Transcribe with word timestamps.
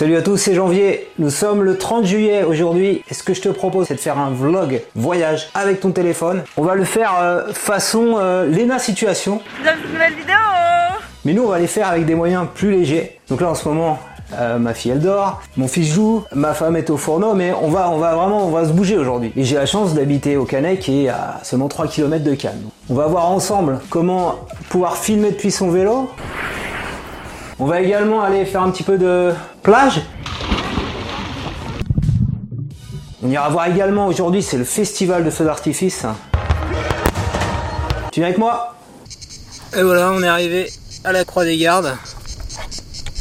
Salut 0.00 0.16
à 0.16 0.22
tous, 0.22 0.38
c'est 0.38 0.54
Janvier. 0.54 1.08
Nous 1.18 1.28
sommes 1.28 1.62
le 1.62 1.76
30 1.76 2.06
juillet 2.06 2.42
aujourd'hui. 2.42 3.02
Et 3.10 3.12
ce 3.12 3.22
que 3.22 3.34
je 3.34 3.42
te 3.42 3.50
propose, 3.50 3.88
c'est 3.88 3.96
de 3.96 4.00
faire 4.00 4.16
un 4.16 4.30
vlog 4.30 4.80
voyage 4.94 5.50
avec 5.52 5.80
ton 5.80 5.90
téléphone? 5.90 6.42
On 6.56 6.62
va 6.62 6.74
le 6.74 6.84
faire 6.84 7.12
euh, 7.20 7.52
façon 7.52 8.14
euh, 8.18 8.46
Lena 8.46 8.78
Situation. 8.78 9.42
Dans 9.62 9.72
une 9.72 9.92
nouvelle 9.92 10.14
vidéo 10.14 10.36
Mais 11.26 11.34
nous, 11.34 11.42
on 11.42 11.48
va 11.48 11.58
les 11.58 11.66
faire 11.66 11.86
avec 11.86 12.06
des 12.06 12.14
moyens 12.14 12.46
plus 12.54 12.70
légers. 12.70 13.18
Donc 13.28 13.42
là, 13.42 13.50
en 13.50 13.54
ce 13.54 13.68
moment, 13.68 13.98
euh, 14.38 14.56
ma 14.56 14.72
fille 14.72 14.92
elle 14.92 15.00
dort, 15.00 15.42
mon 15.58 15.68
fils 15.68 15.92
joue, 15.92 16.24
ma 16.34 16.54
femme 16.54 16.76
est 16.76 16.88
au 16.88 16.96
fourneau, 16.96 17.34
mais 17.34 17.52
on 17.52 17.68
va, 17.68 17.90
on 17.90 17.98
va 17.98 18.14
vraiment, 18.14 18.46
on 18.46 18.50
va 18.50 18.64
se 18.64 18.72
bouger 18.72 18.96
aujourd'hui. 18.96 19.34
Et 19.36 19.44
j'ai 19.44 19.56
la 19.56 19.66
chance 19.66 19.92
d'habiter 19.92 20.38
au 20.38 20.46
Canet 20.46 20.78
qui 20.78 21.04
est 21.04 21.08
à 21.10 21.40
seulement 21.42 21.68
3 21.68 21.88
km 21.88 22.24
de 22.24 22.34
Cannes. 22.34 22.70
On 22.88 22.94
va 22.94 23.06
voir 23.06 23.30
ensemble 23.30 23.80
comment 23.90 24.36
pouvoir 24.70 24.96
filmer 24.96 25.32
depuis 25.32 25.50
son 25.50 25.68
vélo. 25.68 26.08
On 27.58 27.66
va 27.66 27.82
également 27.82 28.22
aller 28.22 28.46
faire 28.46 28.62
un 28.62 28.70
petit 28.70 28.82
peu 28.82 28.96
de 28.96 29.34
plage. 29.62 30.00
On 33.22 33.30
ira 33.30 33.48
voir 33.50 33.66
également 33.66 34.06
aujourd'hui, 34.06 34.42
c'est 34.42 34.56
le 34.56 34.64
festival 34.64 35.24
de 35.24 35.30
feux 35.30 35.44
d'artifice. 35.44 36.06
Tu 38.12 38.20
viens 38.20 38.28
avec 38.28 38.38
moi? 38.38 38.74
Et 39.76 39.82
voilà, 39.82 40.12
on 40.12 40.22
est 40.22 40.28
arrivé 40.28 40.70
à 41.04 41.12
la 41.12 41.24
Croix 41.24 41.44
des 41.44 41.56
Gardes. 41.56 41.96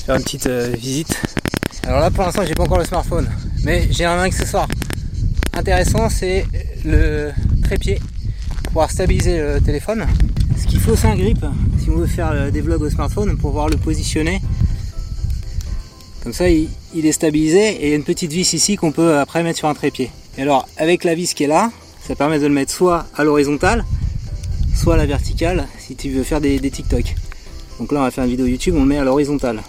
Faire 0.05 0.15
une 0.15 0.23
petite 0.23 0.47
euh, 0.47 0.73
visite. 0.77 1.21
Alors 1.85 1.99
là, 1.99 2.09
pour 2.09 2.23
l'instant, 2.23 2.43
j'ai 2.45 2.55
pas 2.55 2.63
encore 2.63 2.79
le 2.79 2.85
smartphone, 2.85 3.29
mais 3.63 3.87
j'ai 3.91 4.05
un 4.05 4.19
accessoire 4.19 4.67
intéressant, 5.53 6.09
c'est 6.09 6.45
le 6.85 7.31
trépied 7.63 7.99
pour 8.47 8.63
pouvoir 8.67 8.91
stabiliser 8.91 9.39
le 9.39 9.61
téléphone. 9.61 10.07
Ce 10.57 10.65
qu'il 10.65 10.79
faut, 10.79 10.95
c'est 10.95 11.07
un 11.07 11.15
grip 11.15 11.45
si 11.81 11.89
on 11.89 11.97
veut 11.97 12.07
faire 12.07 12.31
euh, 12.31 12.49
des 12.49 12.61
vlogs 12.61 12.81
au 12.81 12.89
smartphone 12.89 13.37
pour 13.37 13.51
pouvoir 13.51 13.69
le 13.69 13.77
positionner. 13.77 14.41
Comme 16.29 16.35
ça, 16.35 16.47
il, 16.47 16.69
est 17.07 17.11
stabilisé 17.11 17.69
et 17.69 17.85
il 17.85 17.89
y 17.89 17.93
a 17.93 17.95
une 17.95 18.03
petite 18.03 18.31
vis 18.31 18.53
ici 18.53 18.75
qu'on 18.75 18.91
peut 18.91 19.17
après 19.17 19.41
mettre 19.41 19.57
sur 19.57 19.67
un 19.67 19.73
trépied. 19.73 20.11
Et 20.37 20.43
alors, 20.43 20.69
avec 20.77 21.03
la 21.03 21.15
vis 21.15 21.33
qui 21.33 21.45
est 21.45 21.47
là, 21.47 21.71
ça 22.07 22.13
permet 22.13 22.37
de 22.37 22.45
le 22.45 22.53
mettre 22.53 22.71
soit 22.71 23.07
à 23.15 23.23
l'horizontale, 23.23 23.83
soit 24.75 24.93
à 24.93 24.97
la 24.97 25.07
verticale 25.07 25.65
si 25.79 25.95
tu 25.95 26.11
veux 26.11 26.21
faire 26.21 26.39
des, 26.39 26.59
TikTok. 26.59 27.15
Donc 27.79 27.91
là, 27.91 28.01
on 28.01 28.03
va 28.03 28.11
faire 28.11 28.25
une 28.25 28.29
vidéo 28.29 28.45
YouTube, 28.45 28.75
on 28.77 28.81
le 28.81 28.85
met 28.85 28.99
à 28.99 29.03
l'horizontale. 29.03 29.63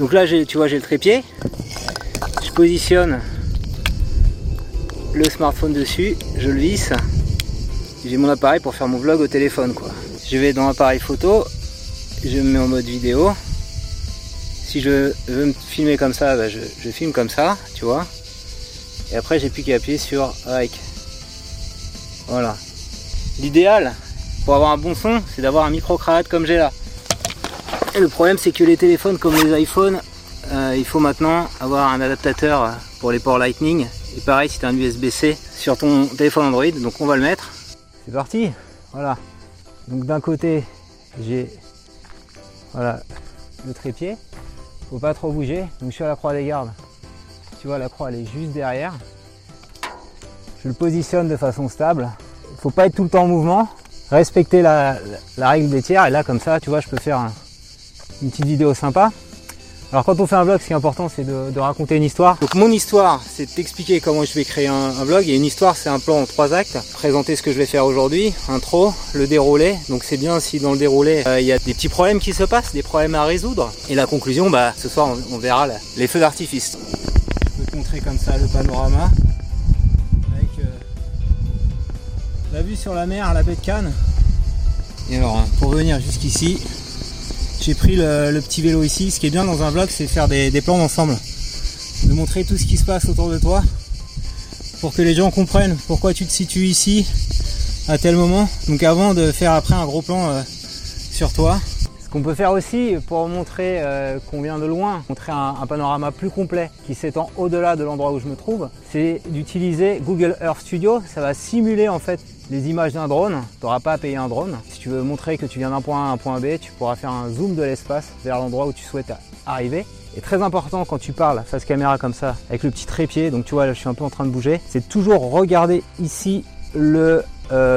Donc 0.00 0.12
là, 0.12 0.26
tu 0.26 0.56
vois, 0.56 0.66
j'ai 0.66 0.74
le 0.74 0.82
trépied. 0.82 1.22
Je 2.44 2.50
positionne 2.50 3.20
le 5.12 5.30
smartphone 5.30 5.74
dessus, 5.74 6.16
je 6.36 6.50
le 6.50 6.58
visse. 6.58 6.92
J'ai 8.04 8.16
mon 8.16 8.30
appareil 8.30 8.58
pour 8.58 8.74
faire 8.74 8.88
mon 8.88 8.98
vlog 8.98 9.20
au 9.20 9.28
téléphone, 9.28 9.74
quoi. 9.74 9.90
Je 10.28 10.38
vais 10.38 10.52
dans 10.52 10.66
l'appareil 10.66 10.98
photo, 10.98 11.44
je 12.24 12.36
me 12.38 12.50
mets 12.50 12.58
en 12.58 12.66
mode 12.66 12.84
vidéo. 12.84 13.30
Si 14.74 14.80
je 14.80 15.12
veux 15.28 15.46
me 15.46 15.52
filmer 15.52 15.96
comme 15.96 16.12
ça, 16.12 16.36
bah, 16.36 16.48
je, 16.48 16.58
filme 16.90 17.12
comme 17.12 17.28
ça, 17.28 17.56
tu 17.76 17.84
vois. 17.84 18.04
Et 19.12 19.16
après, 19.16 19.38
j'ai 19.38 19.48
plus 19.48 19.62
qu'à 19.62 19.76
appuyer 19.76 19.98
sur 19.98 20.34
Rec. 20.46 20.72
Voilà. 22.26 22.56
L'idéal 23.38 23.94
pour 24.44 24.56
avoir 24.56 24.72
un 24.72 24.76
bon 24.76 24.96
son, 24.96 25.22
c'est 25.32 25.42
d'avoir 25.42 25.64
un 25.64 25.70
micro-cravate 25.70 26.26
comme 26.26 26.44
j'ai 26.44 26.56
là. 26.56 26.72
Et 27.94 28.00
le 28.00 28.08
problème, 28.08 28.36
c'est 28.36 28.50
que 28.50 28.64
les 28.64 28.76
téléphones 28.76 29.16
comme 29.16 29.36
les 29.36 29.62
iPhones, 29.62 30.00
euh, 30.50 30.74
il 30.76 30.84
faut 30.84 30.98
maintenant 30.98 31.48
avoir 31.60 31.92
un 31.92 32.00
adaptateur 32.00 32.72
pour 32.98 33.12
les 33.12 33.20
ports 33.20 33.38
Lightning. 33.38 33.86
Et 34.16 34.20
pareil, 34.22 34.48
si 34.48 34.58
un 34.66 34.76
USB-C 34.76 35.38
sur 35.56 35.78
ton 35.78 36.06
téléphone 36.06 36.46
Android, 36.46 36.72
donc 36.82 37.00
on 37.00 37.06
va 37.06 37.14
le 37.14 37.22
mettre. 37.22 37.48
C'est 38.04 38.12
parti, 38.12 38.50
voilà. 38.92 39.18
Donc 39.86 40.04
d'un 40.04 40.18
côté, 40.18 40.64
j'ai 41.24 41.48
voilà 42.72 42.98
le 43.64 43.72
trépied. 43.72 44.16
Faut 44.94 45.00
pas 45.00 45.12
trop 45.12 45.32
bouger. 45.32 45.62
Donc 45.80 45.90
je 45.90 45.94
suis 45.96 46.04
à 46.04 46.06
la 46.06 46.14
croix 46.14 46.32
des 46.32 46.46
gardes. 46.46 46.70
Tu 47.60 47.66
vois, 47.66 47.78
la 47.78 47.88
croix 47.88 48.10
elle 48.10 48.20
est 48.20 48.26
juste 48.26 48.52
derrière. 48.52 48.94
Je 50.62 50.68
le 50.68 50.74
positionne 50.74 51.26
de 51.28 51.36
façon 51.36 51.68
stable. 51.68 52.08
Il 52.52 52.60
faut 52.60 52.70
pas 52.70 52.86
être 52.86 52.94
tout 52.94 53.02
le 53.02 53.08
temps 53.08 53.24
en 53.24 53.26
mouvement. 53.26 53.68
Respecter 54.12 54.62
la, 54.62 54.96
règle 55.36 55.68
des 55.68 55.82
tiers. 55.82 56.06
Et 56.06 56.10
là, 56.10 56.22
comme 56.22 56.38
ça, 56.38 56.60
tu 56.60 56.70
vois, 56.70 56.78
je 56.78 56.86
peux 56.86 56.96
faire 56.96 57.18
un- 57.18 57.32
une 58.22 58.30
petite 58.30 58.44
vidéo 58.44 58.72
sympa. 58.72 59.10
Alors 59.94 60.04
quand 60.04 60.18
on 60.18 60.26
fait 60.26 60.34
un 60.34 60.42
vlog, 60.42 60.60
ce 60.60 60.66
qui 60.66 60.72
est 60.72 60.74
important, 60.74 61.08
c'est 61.08 61.22
de, 61.22 61.52
de 61.52 61.60
raconter 61.60 61.94
une 61.94 62.02
histoire. 62.02 62.36
Donc 62.40 62.56
mon 62.56 62.68
histoire, 62.68 63.22
c'est 63.32 63.46
de 63.46 63.50
t'expliquer 63.52 64.00
comment 64.00 64.24
je 64.24 64.32
vais 64.32 64.44
créer 64.44 64.66
un, 64.66 64.74
un 64.74 65.04
vlog. 65.04 65.28
Et 65.28 65.36
une 65.36 65.44
histoire, 65.44 65.76
c'est 65.76 65.88
un 65.88 66.00
plan 66.00 66.20
en 66.20 66.26
trois 66.26 66.52
actes. 66.52 66.76
Présenter 66.94 67.36
ce 67.36 67.42
que 67.42 67.52
je 67.52 67.58
vais 67.58 67.64
faire 67.64 67.86
aujourd'hui, 67.86 68.34
intro, 68.48 68.92
le 69.12 69.28
déroulé. 69.28 69.76
Donc 69.88 70.02
c'est 70.02 70.16
bien 70.16 70.40
si 70.40 70.58
dans 70.58 70.72
le 70.72 70.78
déroulé, 70.78 71.22
euh, 71.28 71.38
il 71.38 71.46
y 71.46 71.52
a 71.52 71.60
des 71.60 71.74
petits 71.74 71.88
problèmes 71.88 72.18
qui 72.18 72.32
se 72.32 72.42
passent, 72.42 72.72
des 72.72 72.82
problèmes 72.82 73.14
à 73.14 73.22
résoudre. 73.24 73.72
Et 73.88 73.94
la 73.94 74.06
conclusion, 74.06 74.50
bah 74.50 74.72
ce 74.76 74.88
soir, 74.88 75.10
on, 75.30 75.36
on 75.36 75.38
verra 75.38 75.68
les 75.96 76.08
feux 76.08 76.18
d'artifice. 76.18 76.76
Je 77.44 77.62
peux 77.62 77.70
te 77.70 77.76
montrer 77.76 78.00
comme 78.00 78.18
ça 78.18 78.36
le 78.36 78.48
panorama. 78.48 79.12
Avec 80.36 80.48
euh, 80.58 80.64
la 82.52 82.62
vue 82.62 82.74
sur 82.74 82.94
la 82.94 83.06
mer, 83.06 83.32
la 83.32 83.44
baie 83.44 83.54
de 83.54 83.64
Cannes. 83.64 83.92
Et 85.08 85.18
alors, 85.18 85.36
hein, 85.36 85.44
pour 85.60 85.70
venir 85.70 86.00
jusqu'ici, 86.00 86.58
j'ai 87.64 87.74
pris 87.74 87.96
le, 87.96 88.38
petit 88.40 88.60
vélo 88.60 88.82
ici. 88.82 89.10
Ce 89.10 89.18
qui 89.18 89.26
est 89.26 89.30
bien 89.30 89.44
dans 89.44 89.62
un 89.62 89.70
vlog, 89.70 89.88
c'est 89.88 90.06
faire 90.06 90.28
des, 90.28 90.50
plans 90.60 90.76
d'ensemble. 90.76 91.16
De 92.04 92.12
montrer 92.12 92.44
tout 92.44 92.58
ce 92.58 92.66
qui 92.66 92.76
se 92.76 92.84
passe 92.84 93.06
autour 93.08 93.30
de 93.30 93.38
toi. 93.38 93.62
Pour 94.82 94.92
que 94.92 95.00
les 95.00 95.14
gens 95.14 95.30
comprennent 95.30 95.74
pourquoi 95.86 96.12
tu 96.12 96.26
te 96.26 96.30
situes 96.30 96.66
ici 96.66 97.06
à 97.88 97.96
tel 97.96 98.16
moment. 98.16 98.46
Donc 98.68 98.82
avant 98.82 99.14
de 99.14 99.32
faire 99.32 99.52
après 99.52 99.74
un 99.74 99.86
gros 99.86 100.02
plan 100.02 100.28
euh, 100.28 100.42
sur 101.10 101.32
toi. 101.32 101.58
Ce 102.02 102.10
qu'on 102.10 102.20
peut 102.20 102.34
faire 102.34 102.52
aussi 102.52 102.96
pour 103.06 103.26
montrer 103.28 103.78
euh, 103.80 104.18
qu'on 104.30 104.42
vient 104.42 104.58
de 104.58 104.66
loin, 104.66 105.02
montrer 105.08 105.32
un 105.32 105.66
panorama 105.66 106.12
plus 106.12 106.28
complet 106.28 106.70
qui 106.86 106.94
s'étend 106.94 107.30
au-delà 107.38 107.76
de 107.76 107.84
l'endroit 107.84 108.12
où 108.12 108.20
je 108.20 108.26
me 108.26 108.36
trouve, 108.36 108.68
c'est 108.92 109.22
d'utiliser 109.28 110.02
Google 110.04 110.36
Earth 110.42 110.60
Studio. 110.60 111.02
Ça 111.12 111.22
va 111.22 111.32
simuler 111.32 111.88
en 111.88 111.98
fait 111.98 112.20
les 112.50 112.68
images 112.68 112.92
d'un 112.92 113.08
drone. 113.08 113.42
Tu 113.58 113.66
n'auras 113.66 113.80
pas 113.80 113.92
à 113.92 113.98
payer 113.98 114.16
un 114.16 114.28
drone. 114.28 114.56
Si 114.68 114.78
tu 114.78 114.88
veux 114.88 115.02
montrer 115.02 115.38
que 115.38 115.46
tu 115.46 115.58
viens 115.58 115.70
d'un 115.70 115.80
point 115.80 116.06
A 116.06 116.08
à 116.08 116.12
un 116.12 116.16
point 116.16 116.40
B, 116.40 116.58
tu 116.60 116.72
pourras 116.72 116.96
faire 116.96 117.10
un 117.10 117.30
zoom 117.30 117.54
de 117.54 117.62
l'espace 117.62 118.08
vers 118.24 118.38
l'endroit 118.38 118.66
où 118.66 118.72
tu 118.72 118.84
souhaites 118.84 119.12
arriver. 119.46 119.86
Et 120.16 120.20
très 120.20 120.42
important 120.42 120.84
quand 120.84 120.98
tu 120.98 121.12
parles 121.12 121.42
face 121.44 121.64
caméra 121.64 121.98
comme 121.98 122.14
ça, 122.14 122.36
avec 122.48 122.62
le 122.62 122.70
petit 122.70 122.86
trépied, 122.86 123.30
donc 123.30 123.44
tu 123.44 123.54
vois 123.54 123.66
là 123.66 123.72
je 123.72 123.78
suis 123.78 123.88
un 123.88 123.94
peu 123.94 124.04
en 124.04 124.10
train 124.10 124.24
de 124.24 124.30
bouger, 124.30 124.60
c'est 124.68 124.88
toujours 124.88 125.30
regarder 125.30 125.82
ici 126.00 126.44
euh, 126.76 127.22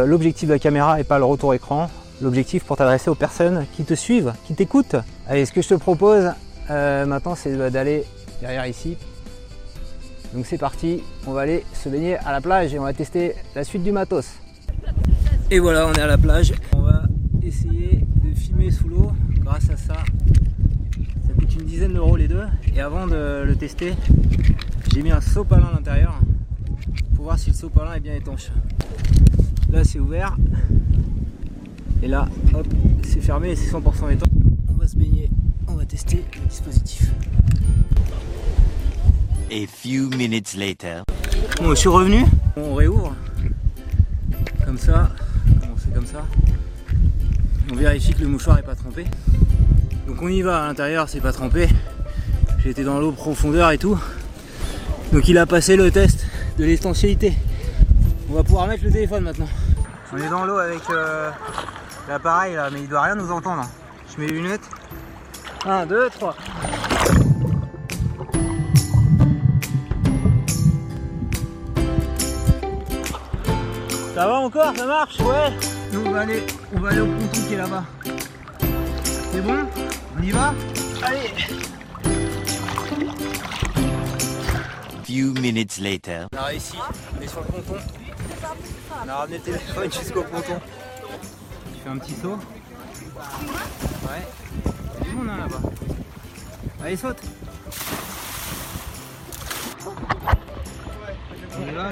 l'objectif 0.05 0.47
de 0.47 0.53
la 0.53 0.59
caméra 0.59 0.99
et 0.99 1.03
pas 1.03 1.17
le 1.17 1.25
retour 1.25 1.53
écran. 1.53 1.89
L'objectif 2.21 2.63
pour 2.63 2.77
t'adresser 2.77 3.09
aux 3.09 3.15
personnes 3.15 3.65
qui 3.75 3.83
te 3.83 3.93
suivent, 3.93 4.33
qui 4.45 4.55
t'écoutent. 4.55 4.95
Allez, 5.27 5.45
ce 5.45 5.51
que 5.51 5.61
je 5.61 5.69
te 5.69 5.73
propose 5.75 6.31
euh, 6.69 7.05
maintenant 7.05 7.35
c'est 7.35 7.55
d'aller 7.71 8.03
derrière 8.41 8.67
ici. 8.67 8.97
Donc 10.33 10.45
c'est 10.45 10.57
parti, 10.57 11.01
on 11.25 11.31
va 11.31 11.41
aller 11.41 11.63
se 11.73 11.89
baigner 11.89 12.17
à 12.17 12.31
la 12.31 12.41
plage 12.41 12.73
et 12.73 12.79
on 12.79 12.83
va 12.83 12.93
tester 12.93 13.33
la 13.55 13.63
suite 13.63 13.83
du 13.83 13.91
matos. 13.91 14.27
Et 15.49 15.59
voilà, 15.59 15.87
on 15.87 15.93
est 15.93 16.01
à 16.01 16.07
la 16.07 16.17
plage. 16.17 16.53
On 16.73 16.81
va 16.81 17.03
essayer 17.41 18.05
de 18.21 18.37
filmer 18.37 18.69
sous 18.69 18.89
l'eau 18.89 19.13
grâce 19.39 19.69
à 19.69 19.77
ça. 19.77 19.95
Ça 19.95 21.33
coûte 21.39 21.55
une 21.55 21.65
dizaine 21.65 21.93
d'euros 21.93 22.17
les 22.17 22.27
deux. 22.27 22.43
Et 22.75 22.81
avant 22.81 23.07
de 23.07 23.43
le 23.45 23.55
tester, 23.55 23.93
j'ai 24.93 25.01
mis 25.01 25.11
un 25.11 25.21
sopalin 25.21 25.67
à 25.71 25.75
l'intérieur 25.75 26.19
pour 27.15 27.25
voir 27.25 27.39
si 27.39 27.51
le 27.51 27.55
sopalin 27.55 27.93
est 27.93 28.01
bien 28.01 28.15
étanche. 28.15 28.49
Là, 29.71 29.85
c'est 29.85 29.99
ouvert. 29.99 30.35
Et 32.03 32.09
là, 32.09 32.27
hop, 32.53 32.67
c'est 33.03 33.21
fermé 33.21 33.51
et 33.51 33.55
c'est 33.55 33.71
100% 33.71 34.11
étanche. 34.11 34.29
On 34.69 34.73
va 34.73 34.87
se 34.87 34.97
baigner, 34.97 35.29
on 35.69 35.75
va 35.75 35.85
tester 35.85 36.25
le 36.41 36.49
dispositif. 36.49 37.09
A 39.49 39.65
few 39.65 40.09
minutes 40.17 40.55
later. 40.57 41.03
Bon, 41.61 41.69
je 41.69 41.75
suis 41.75 41.89
revenu. 41.89 42.25
On 42.57 42.75
réouvre. 42.75 43.15
Comme 44.65 44.77
ça. 44.77 45.09
On 47.71 47.75
vérifie 47.75 48.13
que 48.13 48.21
le 48.21 48.27
mouchoir 48.27 48.55
n'est 48.55 48.61
pas 48.61 48.75
trempé. 48.75 49.05
Donc 50.07 50.21
on 50.21 50.27
y 50.27 50.41
va 50.41 50.63
à 50.63 50.67
l'intérieur, 50.67 51.09
c'est 51.09 51.21
pas 51.21 51.33
trempé. 51.33 51.67
Été 52.65 52.83
dans 52.83 52.99
l'eau 52.99 53.13
profondeur 53.13 53.71
et 53.71 53.77
tout. 53.77 53.97
Donc 55.13 55.27
il 55.29 55.37
a 55.37 55.45
passé 55.45 55.77
le 55.77 55.89
test 55.89 56.25
de 56.57 56.65
l'étanchéité. 56.65 57.33
On 58.29 58.33
va 58.33 58.43
pouvoir 58.43 58.67
mettre 58.67 58.83
le 58.83 58.91
téléphone 58.91 59.23
maintenant. 59.23 59.47
On 60.11 60.17
est 60.17 60.29
dans 60.29 60.45
l'eau 60.45 60.57
avec 60.57 60.81
euh, 60.89 61.29
l'appareil 62.09 62.55
là, 62.55 62.69
mais 62.71 62.81
il 62.81 62.89
doit 62.89 63.03
rien 63.03 63.15
nous 63.15 63.31
entendre. 63.31 63.69
Je 64.13 64.21
mets 64.21 64.27
les 64.27 64.33
lunettes. 64.33 64.69
1, 65.65 65.85
2, 65.85 66.09
3. 66.09 66.35
Ça 74.17 74.25
va 74.25 74.39
encore 74.39 74.75
Ça 74.75 74.87
marche 74.87 75.19
Ouais 75.19 75.53
Nous 75.93 76.03
on 76.03 76.09
va 76.09 76.21
aller, 76.21 76.43
on 76.75 76.79
va 76.79 76.89
aller 76.89 77.01
au 77.01 77.05
ponton 77.05 77.39
qui 77.47 77.53
est 77.53 77.57
là-bas. 77.57 77.85
C'est 79.31 79.41
bon? 79.41 79.59
On 80.17 80.23
y 80.23 80.31
va? 80.31 80.55
Allez 81.03 81.33
Few 85.03 85.33
minutes 85.39 85.77
later. 85.77 86.25
On 86.33 86.37
a 86.37 86.45
réussi, 86.45 86.77
on 87.15 87.21
est 87.21 87.27
sur 87.27 87.41
le 87.41 87.45
ponton. 87.45 87.75
On 89.05 89.07
a 89.07 89.15
ramené 89.17 89.37
le 89.37 89.43
téléphone 89.43 89.91
jusqu'au 89.91 90.23
ponton. 90.23 90.59
Tu 91.75 91.79
fais 91.83 91.89
un 91.91 91.97
petit 91.99 92.15
saut? 92.15 92.39
Ouais. 94.01 95.03
Du 95.03 95.11
monde 95.11 95.29
hein, 95.29 95.37
là-bas. 95.41 95.61
Allez 96.83 96.95
saute 96.95 97.21
On 99.85 101.67
y 101.69 101.75
va 101.75 101.91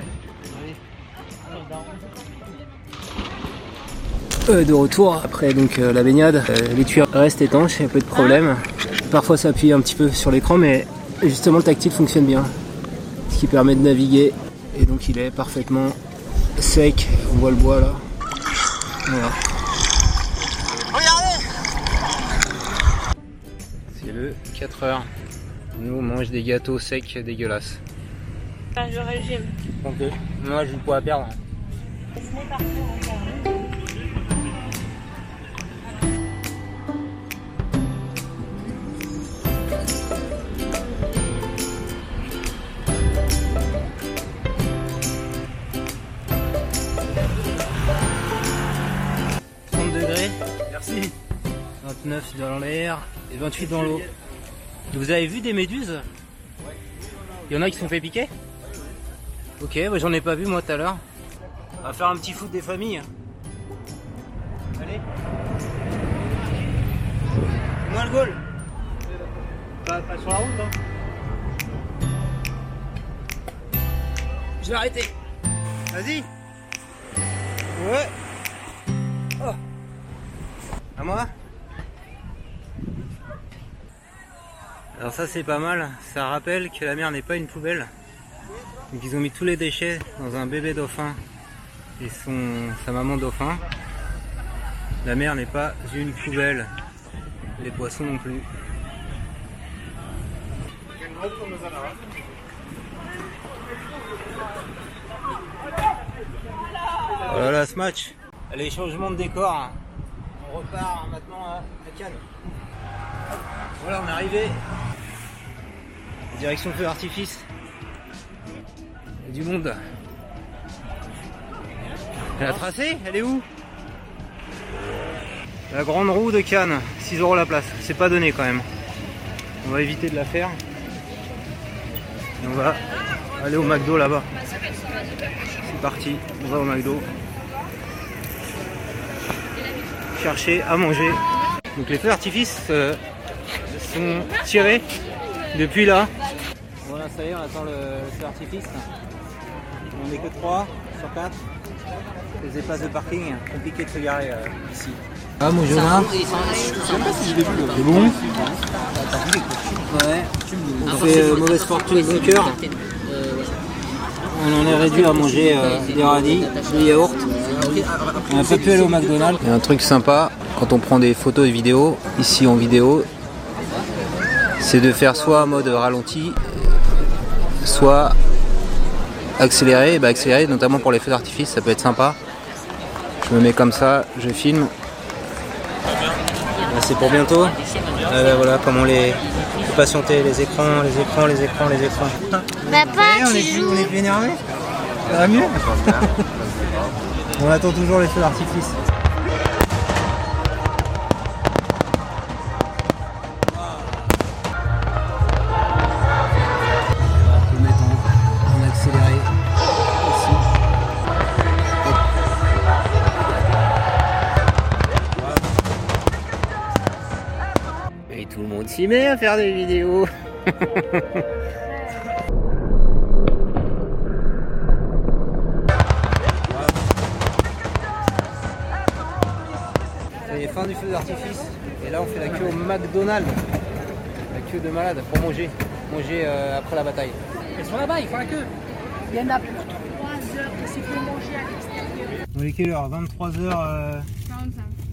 euh, 4.48 4.64
de 4.64 4.74
retour 4.74 5.16
après 5.24 5.54
donc 5.56 5.80
euh, 5.80 5.92
la 5.92 6.04
baignade, 6.04 6.44
euh, 6.50 6.74
les 6.76 6.86
tuyaux 6.86 7.08
restent 7.12 7.42
étanches, 7.42 7.80
il 7.80 7.86
n'y 7.86 7.92
a 7.92 7.94
pas 7.94 8.00
de 8.00 8.06
problème. 8.06 8.56
Parfois 9.10 9.38
ça 9.38 9.50
appuie 9.50 9.74
un 9.74 9.82
petit 9.82 9.96
peu 9.96 10.10
sur 10.10 10.30
l'écran 10.30 10.60
mais 10.60 10.86
justement 11.24 11.58
le 11.58 11.64
tactile 11.64 11.92
fonctionne 11.92 12.26
bien. 12.26 12.44
Ce 13.32 13.40
qui 13.40 13.48
permet 13.48 13.74
de 13.74 13.82
naviguer 13.82 14.34
et 14.80 14.86
donc 14.86 15.10
il 15.10 15.18
est 15.18 15.32
parfaitement 15.32 15.88
sec, 16.60 17.08
on 17.34 17.38
voit 17.38 17.50
le 17.50 17.56
bois 17.56 17.82
là. 17.82 17.94
Voilà. 19.08 19.30
C'est 23.96 24.12
le 24.12 24.36
4 24.60 24.84
heures. 24.84 25.06
Nous 25.80 25.96
on 25.96 26.02
mange 26.04 26.30
des 26.30 26.44
gâteaux 26.44 26.78
secs 26.78 27.18
dégueulasses. 27.26 27.80
Enfin, 28.72 28.88
je 28.92 29.00
régime. 29.00 29.42
Donc 29.84 29.96
moi 30.46 30.66
j'ai 30.66 30.74
le 30.74 30.78
poids 30.78 30.98
à 30.98 31.02
perdre. 31.02 31.30
Degrés, 49.96 50.30
merci. 50.72 51.12
29 51.84 52.38
dans 52.38 52.60
l'air 52.60 53.00
et 53.34 53.38
28 53.38 53.68
dans 53.68 53.84
l'eau. 53.84 54.02
Vous 54.94 55.12
avez 55.12 55.28
vu 55.28 55.42
des 55.42 55.54
méduses? 55.54 56.02
Il 57.50 57.56
y 57.56 57.58
en 57.58 57.62
a 57.62 57.70
qui 57.70 57.76
se 57.76 57.82
sont 57.82 57.90
fait 57.90 58.02
piquer? 58.02 58.28
Ok, 59.62 59.80
bah 59.90 59.98
j'en 59.98 60.12
ai 60.14 60.22
pas 60.22 60.36
vu 60.36 60.46
moi 60.46 60.62
tout 60.62 60.72
à 60.72 60.78
l'heure. 60.78 60.98
On 61.86 61.90
va 61.90 61.94
faire 61.94 62.08
un 62.08 62.18
petit 62.18 62.34
foot 62.34 62.50
des 62.50 62.64
familles. 62.64 63.00
Allez. 64.82 65.00
Moi 67.92 68.06
le 68.06 68.10
goal. 68.10 68.34
Pas, 69.86 70.02
sur 70.20 70.30
la 70.30 70.36
route 70.36 70.48
hein. 70.62 70.72
Je 74.64 74.70
vais 74.70 74.76
arrêter. 74.76 75.04
Vas-y. 75.94 76.24
Ouais. 77.88 78.10
Oh. 79.44 79.54
À 80.98 81.04
moi 81.04 81.28
Alors 85.00 85.14
ça 85.14 85.28
c'est 85.28 85.44
pas 85.44 85.60
mal, 85.60 85.92
ça 86.16 86.30
rappelle 86.30 86.72
que 86.72 86.84
la 86.84 86.96
mer 86.96 87.12
n'est 87.12 87.22
pas 87.22 87.36
une 87.36 87.46
poubelle. 87.46 87.86
Donc 88.92 89.04
ils 89.04 89.16
ont 89.16 89.20
mis 89.20 89.30
tous 89.30 89.46
les 89.46 89.56
déchets 89.56 90.00
dans 90.20 90.36
un 90.36 90.48
bébé 90.48 90.74
dauphin 90.74 91.14
et 92.02 92.10
son, 92.10 92.70
sa 92.86 92.92
maman 92.92 93.18
dauphin. 93.18 93.58
La 95.06 95.16
mer 95.16 95.36
n'est 95.36 95.46
pas 95.46 95.74
une 95.94 96.12
poubelle, 96.12 96.68
les 97.64 97.72
poissons 97.72 98.06
non 98.06 98.18
plus. 98.18 98.42
Voilà 107.32 107.66
ce 107.66 107.76
match. 107.76 108.16
Allez, 108.52 108.70
changement 108.70 109.12
de 109.12 109.16
décor. 109.16 109.70
On 110.52 110.58
repart 110.58 111.08
maintenant 111.10 111.44
à, 111.46 111.64
Cannes. 111.98 112.14
Voilà, 113.84 114.02
on 114.04 114.08
est 114.08 114.12
arrivé. 114.12 114.48
Direction 116.40 116.72
feu 116.74 116.84
d'artifice. 116.84 117.44
Il 119.28 119.36
y 119.36 119.40
a 119.40 119.44
du 119.44 119.50
monde. 119.50 119.76
Elle 122.40 122.48
a 122.48 122.54
tracé 122.54 122.98
Elle 123.06 123.16
est 123.16 123.22
où 123.22 123.42
La 125.74 125.84
grande 125.84 126.10
roue 126.10 126.32
de 126.32 126.42
Cannes. 126.42 126.80
6 127.00 127.20
euros 127.20 127.36
la 127.36 127.46
place. 127.46 127.66
C'est 127.82 127.94
pas 127.98 128.10
donné 128.10 128.32
quand 128.32 128.44
même. 128.44 128.62
On 129.68 129.72
va 129.72 129.82
éviter 129.82 130.10
de 130.10 130.16
la 130.16 130.26
faire. 130.26 130.50
Et 132.44 132.48
on 132.48 132.54
va 132.54 132.76
aller 133.44 133.56
au 133.56 133.64
McDo 133.64 133.98
là-bas. 133.98 134.22
C'est 134.52 135.82
parti. 135.82 136.16
On 136.44 136.48
va 136.50 136.60
au 136.60 136.64
McDo. 136.64 137.02
Chercher 140.22 140.62
à 140.64 140.76
manger. 140.76 141.10
Donc 141.78 141.90
les 141.90 141.98
feux 141.98 142.08
d'artifice 142.08 142.62
euh, 142.70 142.96
sont 143.94 144.22
tirés 144.44 144.82
depuis 145.58 145.86
là. 145.86 146.08
Voilà, 146.88 147.06
ça 147.10 147.24
y 147.24 147.28
est, 147.28 147.36
on 147.36 147.42
attend 147.42 147.64
le, 147.64 147.72
le 147.72 148.12
feu 148.12 148.22
d'artifice. 148.22 148.66
On 150.04 150.10
n'est 150.10 150.18
que 150.18 150.28
3 150.28 150.68
sur 151.00 151.14
4. 151.14 151.32
Les 152.46 152.60
espaces 152.60 152.82
de 152.82 152.88
parking, 152.88 153.34
compliqué 153.52 153.86
de 153.86 153.90
se 153.90 153.98
garer 154.00 154.30
euh, 154.30 154.46
ici. 154.72 154.90
Ah 155.40 155.50
mon 155.50 155.66
Jonah 155.66 156.04
C'est 156.12 157.84
bon 157.84 158.02
Ouais. 159.94 160.24
On 160.86 160.98
fait 160.98 161.22
euh, 161.22 161.38
mauvaise 161.38 161.64
fortune 161.64 162.02
bon 162.04 162.20
cœur. 162.20 162.52
On 164.46 164.62
en 164.62 164.68
est 164.68 164.76
réduit 164.76 165.06
à 165.06 165.14
manger 165.14 165.56
euh, 165.58 165.80
des 165.96 166.04
radis, 166.04 166.44
des 166.74 166.84
yaourts. 166.86 167.16
On 168.32 168.36
n'a 168.36 168.44
pas 168.44 168.58
pu 168.58 168.72
aller 168.72 168.82
au 168.82 168.90
McDonald's. 168.90 169.40
Il 169.42 169.48
y 169.48 169.52
a 169.52 169.56
un 169.56 169.60
truc 169.60 169.82
sympa 169.82 170.30
quand 170.60 170.72
on 170.72 170.80
prend 170.80 171.00
des 171.00 171.14
photos 171.14 171.48
et 171.48 171.52
vidéos, 171.52 171.98
ici 172.20 172.46
en 172.46 172.56
vidéo, 172.56 173.04
c'est 174.60 174.82
de 174.82 174.92
faire 174.92 175.16
soit 175.16 175.44
en 175.44 175.48
mode 175.48 175.68
ralenti, 175.68 176.32
soit 177.64 178.12
accéléré. 179.40 179.98
Bah, 180.00 180.10
accéléré, 180.10 180.46
notamment 180.48 180.80
pour 180.80 180.92
les 180.92 181.00
feux 181.00 181.12
d'artifice, 181.12 181.50
ça 181.50 181.62
peut 181.62 181.72
être 181.72 181.82
sympa. 181.82 182.14
Je 183.28 183.36
me 183.36 183.42
mets 183.42 183.54
comme 183.54 183.72
ça, 183.72 184.06
je 184.20 184.30
filme. 184.30 184.68
C'est 186.82 186.98
pour 186.98 187.10
bientôt. 187.10 187.46
Là, 187.46 188.36
voilà 188.36 188.60
comment 188.64 188.84
les 188.84 189.14
faut 189.66 189.74
patienter 189.76 190.22
les 190.22 190.42
écrans, 190.42 190.84
les 190.84 191.02
écrans, 191.02 191.26
les 191.26 191.44
écrans, 191.44 191.68
les 191.70 191.84
écrans. 191.84 192.06
Papa, 192.30 193.02
on, 193.24 193.32
tu 193.32 193.38
est 193.38 193.54
plus, 193.54 193.66
on 193.66 193.76
est 193.76 193.86
plus 193.86 193.98
énervé 193.98 194.28
Ça 195.12 195.18
va 195.18 195.28
mieux 195.28 195.44
On 197.44 197.50
attend 197.50 197.72
toujours 197.72 198.00
les 198.00 198.08
feux 198.08 198.22
d'artifice. 198.22 198.72
Tout 218.30 218.42
le 218.42 218.48
monde 218.48 218.68
s'y 218.68 218.88
met 218.88 219.08
à 219.08 219.18
faire 219.18 219.38
des 219.38 219.52
vidéos. 219.54 220.06
C'est 230.28 230.48
fin 230.48 230.68
du 230.68 230.76
feu 230.76 230.88
d'artifice. 230.92 231.46
Et 231.86 231.90
là, 231.90 232.02
on 232.02 232.06
fait 232.06 232.20
la 232.20 232.30
queue 232.30 232.46
au 232.46 232.52
McDonald's. 232.52 233.28
La 234.34 234.42
queue 234.52 234.60
de 234.60 234.70
malade 234.70 234.98
pour 235.12 235.22
manger. 235.22 235.50
Manger 235.92 236.24
euh, 236.26 236.60
après 236.60 236.76
la 236.76 236.84
bataille. 236.84 237.12
Ils 237.58 237.66
sont 237.66 237.78
là-bas, 237.78 238.00
ils 238.00 238.08
font 238.08 238.18
la 238.18 238.26
queue. 238.26 238.46
Il 239.12 239.18
y 239.18 239.22
en 239.22 239.30
a 239.30 239.40
pour 239.40 239.48
3 239.66 240.10
heures 240.12 240.52
que 240.52 240.68
c'est 240.68 240.82
pour 240.82 241.02
manger 241.02 241.36
à 241.36 241.50
l'extérieur. 241.50 242.26
On 242.38 242.44
est 242.44 242.52
quelle 242.52 242.70
heure? 242.72 242.90
23h45. 242.90 244.02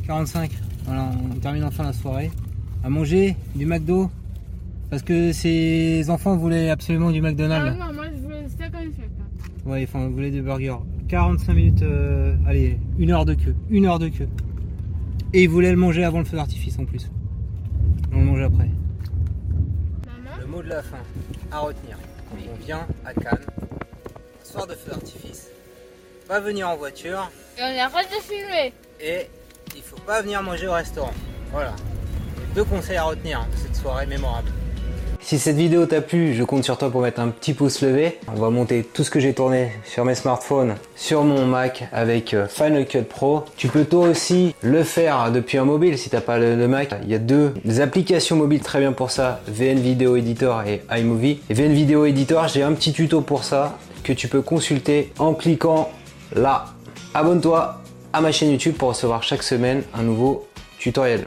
45. 0.06 0.50
Voilà, 0.86 1.10
on 1.32 1.38
termine 1.40 1.64
enfin 1.64 1.84
la 1.84 1.92
soirée. 1.92 2.30
À 2.84 2.88
manger 2.90 3.36
du 3.54 3.66
McDo. 3.66 4.10
Parce 4.90 5.02
que 5.02 5.32
ces 5.32 6.10
enfants 6.10 6.36
voulaient 6.36 6.68
absolument 6.70 7.10
du 7.10 7.18
Ah 7.20 7.22
McDonald's. 7.22 7.78
non, 7.78 7.92
moi 7.94 8.04
je 8.14 8.20
voulais 8.20 8.48
steak 8.48 8.74
en 8.74 8.80
chèque. 8.82 9.10
Ouais, 9.64 9.84
enfin, 9.88 10.06
vous 10.06 10.12
voulez 10.12 10.30
des 10.30 10.40
burgers. 10.42 10.76
45 11.08 11.54
minutes, 11.54 11.82
euh, 11.82 12.34
allez, 12.46 12.78
une 12.98 13.10
heure 13.10 13.24
de 13.24 13.34
queue. 13.34 13.54
Une 13.70 13.86
heure 13.86 13.98
de 13.98 14.08
queue. 14.08 14.28
Et 15.32 15.44
ils 15.44 15.48
voulaient 15.48 15.70
le 15.70 15.76
manger 15.78 16.04
avant 16.04 16.18
le 16.18 16.24
feu 16.24 16.36
d'artifice 16.36 16.78
en 16.78 16.84
plus. 16.84 17.10
On 18.12 18.18
le 18.18 18.24
mange 18.26 18.42
après. 18.42 18.68
Maman 20.06 20.36
Le 20.40 20.46
mot 20.46 20.62
de 20.62 20.68
la 20.68 20.82
fin 20.82 20.98
à 21.50 21.60
retenir. 21.60 21.96
Quand 22.30 22.36
on 22.52 22.64
vient 22.64 22.86
à 23.06 23.14
Cannes, 23.14 23.38
soir 24.42 24.66
de 24.66 24.72
feu 24.74 24.90
d'artifice, 24.90 25.48
pas 26.28 26.40
venir 26.40 26.68
en 26.68 26.76
voiture 26.76 27.30
Et 27.58 27.62
on 27.62 27.80
arrête 27.80 28.08
de 28.10 28.22
filmer. 28.22 28.72
et 29.00 29.26
il 29.74 29.82
faut 29.82 30.00
pas 30.06 30.20
venir 30.20 30.42
manger 30.42 30.66
au 30.68 30.72
restaurant. 30.72 31.14
Voilà. 31.50 31.74
Deux 32.54 32.64
conseils 32.64 32.98
à 32.98 33.04
retenir 33.04 33.40
de 33.50 33.56
cette 33.56 33.76
soirée 33.76 34.04
mémorable. 34.04 34.50
Si 35.22 35.38
cette 35.38 35.56
vidéo 35.56 35.86
t'a 35.86 36.02
plu, 36.02 36.34
je 36.34 36.44
compte 36.44 36.64
sur 36.64 36.76
toi 36.76 36.90
pour 36.90 37.00
mettre 37.00 37.20
un 37.20 37.28
petit 37.28 37.54
pouce 37.54 37.80
levé. 37.80 38.18
On 38.28 38.38
va 38.38 38.50
monter 38.50 38.82
tout 38.82 39.04
ce 39.04 39.10
que 39.10 39.20
j'ai 39.20 39.32
tourné 39.32 39.72
sur 39.84 40.04
mes 40.04 40.14
smartphones, 40.14 40.74
sur 40.94 41.24
mon 41.24 41.46
Mac 41.46 41.88
avec 41.92 42.34
euh, 42.34 42.46
Final 42.48 42.84
Cut 42.86 43.04
Pro. 43.04 43.44
Tu 43.56 43.68
peux 43.68 43.86
toi 43.86 44.08
aussi 44.08 44.54
le 44.60 44.82
faire 44.82 45.32
depuis 45.32 45.56
un 45.56 45.64
mobile 45.64 45.96
si 45.96 46.10
t'as 46.10 46.20
pas 46.20 46.38
le, 46.38 46.56
le 46.56 46.68
Mac. 46.68 46.94
Il 47.04 47.08
y 47.08 47.14
a 47.14 47.18
deux 47.18 47.54
applications 47.80 48.36
mobiles 48.36 48.60
très 48.60 48.80
bien 48.80 48.92
pour 48.92 49.10
ça, 49.10 49.40
VN 49.48 49.78
Video 49.78 50.16
Editor 50.16 50.62
et 50.66 50.82
iMovie. 50.90 51.40
Et 51.48 51.54
VN 51.54 51.72
Video 51.72 52.04
Editor, 52.04 52.48
j'ai 52.48 52.62
un 52.62 52.72
petit 52.72 52.92
tuto 52.92 53.22
pour 53.22 53.44
ça 53.44 53.78
que 54.04 54.12
tu 54.12 54.28
peux 54.28 54.42
consulter 54.42 55.10
en 55.18 55.32
cliquant 55.32 55.90
là. 56.34 56.66
Abonne-toi 57.14 57.80
à 58.12 58.20
ma 58.20 58.30
chaîne 58.30 58.50
YouTube 58.50 58.74
pour 58.76 58.90
recevoir 58.90 59.22
chaque 59.22 59.42
semaine 59.42 59.84
un 59.94 60.02
nouveau 60.02 60.46
tutoriel. 60.78 61.26